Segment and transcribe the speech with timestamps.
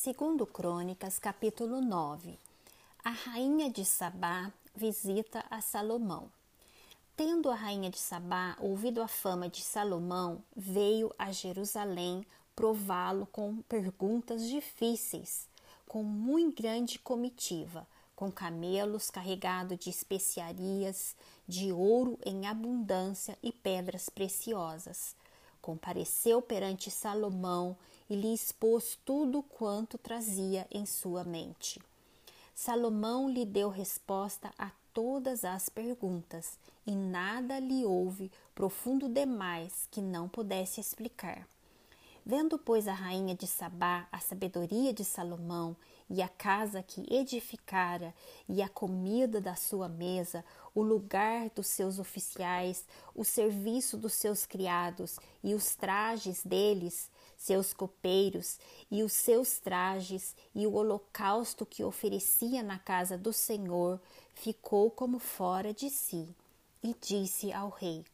[0.00, 2.38] Segundo Crônicas, capítulo 9.
[3.02, 6.30] A rainha de Sabá visita a Salomão.
[7.16, 12.24] Tendo a rainha de Sabá ouvido a fama de Salomão, veio a Jerusalém
[12.54, 15.48] prová-lo com perguntas difíceis,
[15.88, 17.84] com muito grande comitiva,
[18.14, 25.16] com camelos carregados de especiarias, de ouro em abundância e pedras preciosas.
[25.60, 27.76] Compareceu perante Salomão
[28.08, 31.80] e lhe expôs tudo quanto trazia em sua mente.
[32.54, 40.00] Salomão lhe deu resposta a todas as perguntas, e nada lhe houve profundo demais que
[40.00, 41.46] não pudesse explicar.
[42.30, 45.74] Vendo, pois, a rainha de Sabá a sabedoria de Salomão
[46.10, 48.14] e a casa que edificara
[48.46, 54.44] e a comida da sua mesa, o lugar dos seus oficiais, o serviço dos seus
[54.44, 58.58] criados e os trajes deles, seus copeiros
[58.90, 63.98] e os seus trajes e o holocausto que oferecia na casa do Senhor,
[64.34, 66.28] ficou como fora de si
[66.82, 68.04] e disse ao rei: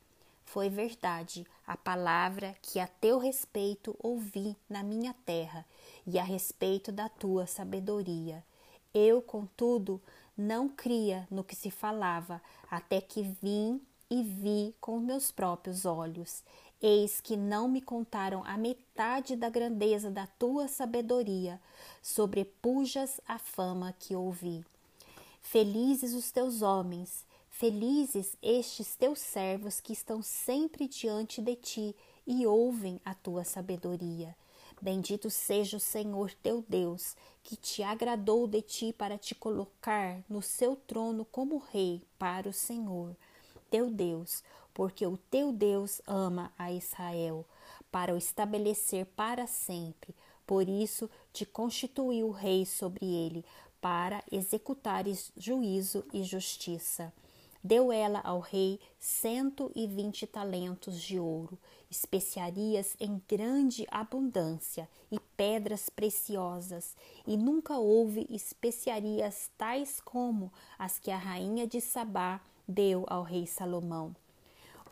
[0.44, 5.66] foi verdade a palavra que a teu respeito ouvi na minha terra
[6.06, 8.44] e a respeito da tua sabedoria.
[8.92, 10.00] Eu, contudo,
[10.36, 16.44] não cria no que se falava, até que vim e vi com meus próprios olhos.
[16.80, 21.60] Eis que não me contaram a metade da grandeza da tua sabedoria,
[22.02, 24.64] sobrepujas a fama que ouvi.
[25.40, 27.24] Felizes os teus homens
[27.56, 34.36] Felizes estes teus servos que estão sempre diante de ti e ouvem a tua sabedoria.
[34.82, 40.42] Bendito seja o Senhor teu Deus, que te agradou de ti para te colocar no
[40.42, 43.16] seu trono como rei para o Senhor,
[43.70, 44.42] teu Deus,
[44.74, 47.46] porque o teu Deus ama a Israel,
[47.88, 50.12] para o estabelecer para sempre.
[50.44, 53.44] Por isso te constituiu rei sobre ele,
[53.80, 57.12] para executares juízo e justiça.
[57.66, 61.58] Deu ela ao rei cento e vinte talentos de ouro,
[61.90, 66.94] especiarias em grande abundância e pedras preciosas,
[67.26, 72.38] e nunca houve especiarias tais como as que a rainha de Sabá
[72.68, 74.14] deu ao rei Salomão.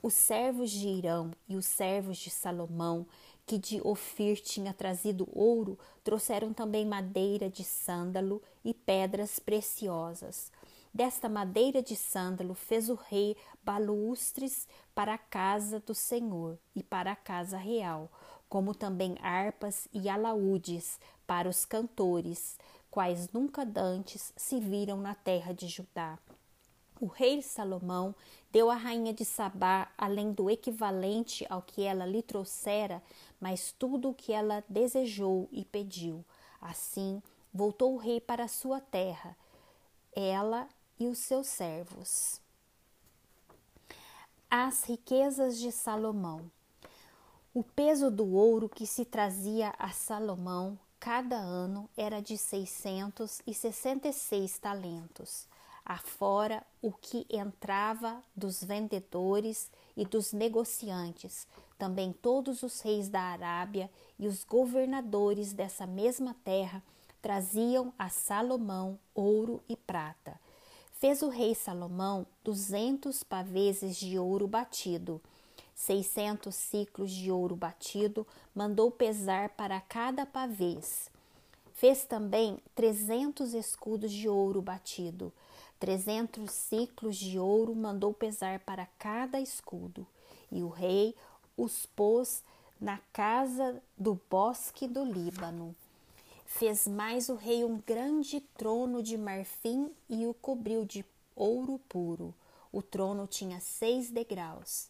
[0.03, 3.07] Os servos de Irão e os servos de Salomão,
[3.45, 10.51] que de Ofir tinha trazido ouro, trouxeram também madeira de sândalo e pedras preciosas.
[10.95, 17.13] Desta madeira de sândalo fez o rei balustres para a casa do Senhor e para
[17.13, 18.11] a casa real,
[18.47, 22.59] como também harpas e alaúdes para os cantores,
[22.91, 26.19] quais nunca dantes se viram na terra de Judá.
[27.01, 28.15] O rei Salomão
[28.51, 33.03] deu à rainha de Sabá, além do equivalente ao que ela lhe trouxera,
[33.41, 36.23] mas tudo o que ela desejou e pediu.
[36.61, 39.35] Assim, voltou o rei para sua terra.
[40.15, 40.69] Ela
[41.03, 42.41] e os seus servos.
[44.49, 46.49] As riquezas de Salomão.
[47.53, 55.49] O peso do ouro que se trazia a Salomão cada ano era de 666 talentos,
[55.85, 63.91] afora o que entrava dos vendedores e dos negociantes, também todos os reis da Arábia
[64.17, 66.81] e os governadores dessa mesma terra
[67.21, 70.41] traziam a Salomão ouro e prata
[71.03, 75.21] Fez o rei Salomão duzentos paveses de ouro batido,
[75.75, 78.25] seiscentos ciclos de ouro batido,
[78.55, 81.11] mandou pesar para cada pavês.
[81.75, 85.33] Fez também trezentos escudos de ouro batido,
[85.81, 90.07] trezentos ciclos de ouro mandou pesar para cada escudo.
[90.53, 91.17] E o rei
[91.57, 92.45] os pôs
[92.81, 95.75] na casa do bosque do Líbano.
[96.45, 101.05] Fez mais o rei um grande trono de marfim e o cobriu de
[101.35, 102.35] ouro puro.
[102.71, 104.89] O trono tinha seis degraus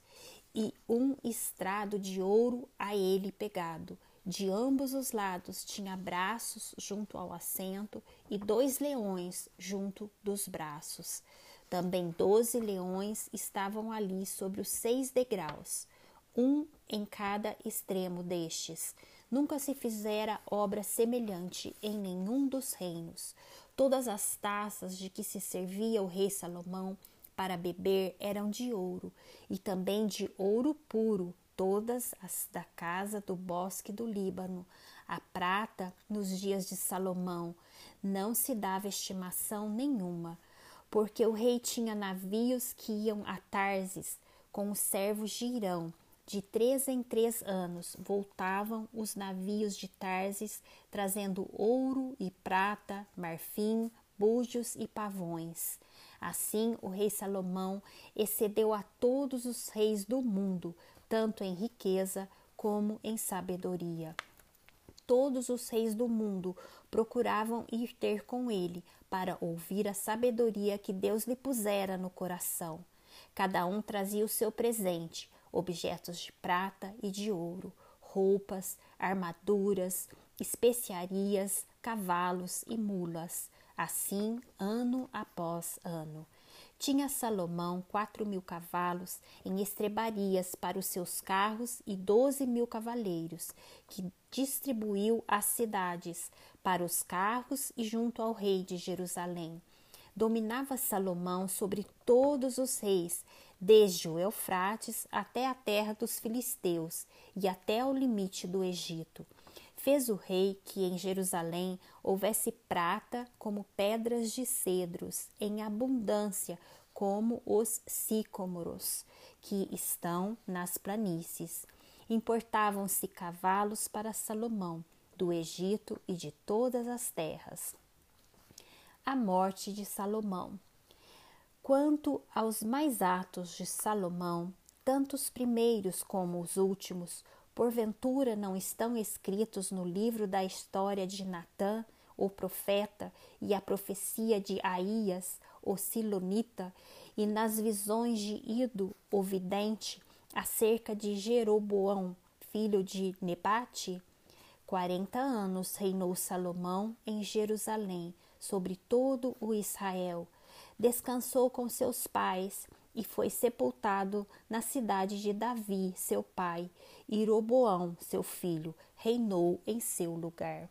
[0.55, 3.99] e um estrado de ouro a ele pegado.
[4.25, 11.23] De ambos os lados tinha braços junto ao assento e dois leões junto dos braços.
[11.69, 15.89] Também doze leões estavam ali sobre os seis degraus,
[16.37, 18.95] um em cada extremo destes.
[19.33, 23.35] Nunca se fizera obra semelhante em nenhum dos reinos.
[23.75, 26.99] Todas as taças de que se servia o rei Salomão
[27.35, 29.11] para beber eram de ouro,
[29.49, 34.67] e também de ouro puro, todas as da casa do bosque do Líbano.
[35.09, 37.55] A prata, nos dias de Salomão,
[38.03, 40.39] não se dava estimação nenhuma,
[40.91, 44.19] porque o rei tinha navios que iam a Tarsis
[44.53, 45.91] com os servos de Irão
[46.25, 53.91] De três em três anos voltavam os navios de Tarsis, trazendo ouro e prata, marfim,
[54.17, 55.81] búzios e pavões.
[56.21, 57.83] Assim, o rei Salomão
[58.15, 60.75] excedeu a todos os reis do mundo,
[61.09, 64.15] tanto em riqueza como em sabedoria.
[65.05, 66.57] Todos os reis do mundo
[66.89, 72.85] procuravam ir ter com ele para ouvir a sabedoria que Deus lhe pusera no coração.
[73.35, 80.09] Cada um trazia o seu presente, objetos de prata e de ouro, roupas, armaduras,
[80.41, 86.27] especiarias, cavalos e mulas, assim ano após ano.
[86.79, 93.53] Tinha Salomão quatro mil cavalos em estrebarias para os seus carros e doze mil cavaleiros,
[93.87, 96.31] que distribuiu às cidades
[96.63, 99.63] para os carros e junto ao rei de Jerusalém.
[100.15, 103.25] Dominava Salomão sobre todos os reis,
[103.65, 107.07] desde o Eufrates até a terra dos filisteus
[107.37, 109.25] e até o limite do Egito.
[109.77, 116.59] Fez o rei que em Jerusalém houvesse prata como pedras de cedros, em abundância,
[116.93, 119.05] como os sicômoros,
[119.41, 121.65] que estão nas planícies.
[122.11, 124.85] Importavam-se cavalos para Salomão,
[125.17, 127.77] do Egito e de todas as terras.
[129.07, 130.59] A morte de Salomão.
[131.63, 134.53] Quanto aos mais atos de Salomão,
[134.85, 137.25] tanto os primeiros como os últimos,
[137.55, 141.85] porventura não estão escritos no livro da história de Natã,
[142.17, 146.75] o profeta, e a profecia de Aías, o Silonita,
[147.17, 150.03] e nas visões de Ido, o vidente,
[150.35, 152.17] acerca de Jeroboão,
[152.51, 154.03] filho de Nebate?
[154.67, 160.27] Quarenta anos reinou Salomão em Jerusalém, sobre todo o Israel.
[160.83, 166.69] Descansou com seus pais e foi sepultado na cidade de Davi, seu pai,
[167.09, 170.69] e Roboão, seu filho, reinou em seu lugar.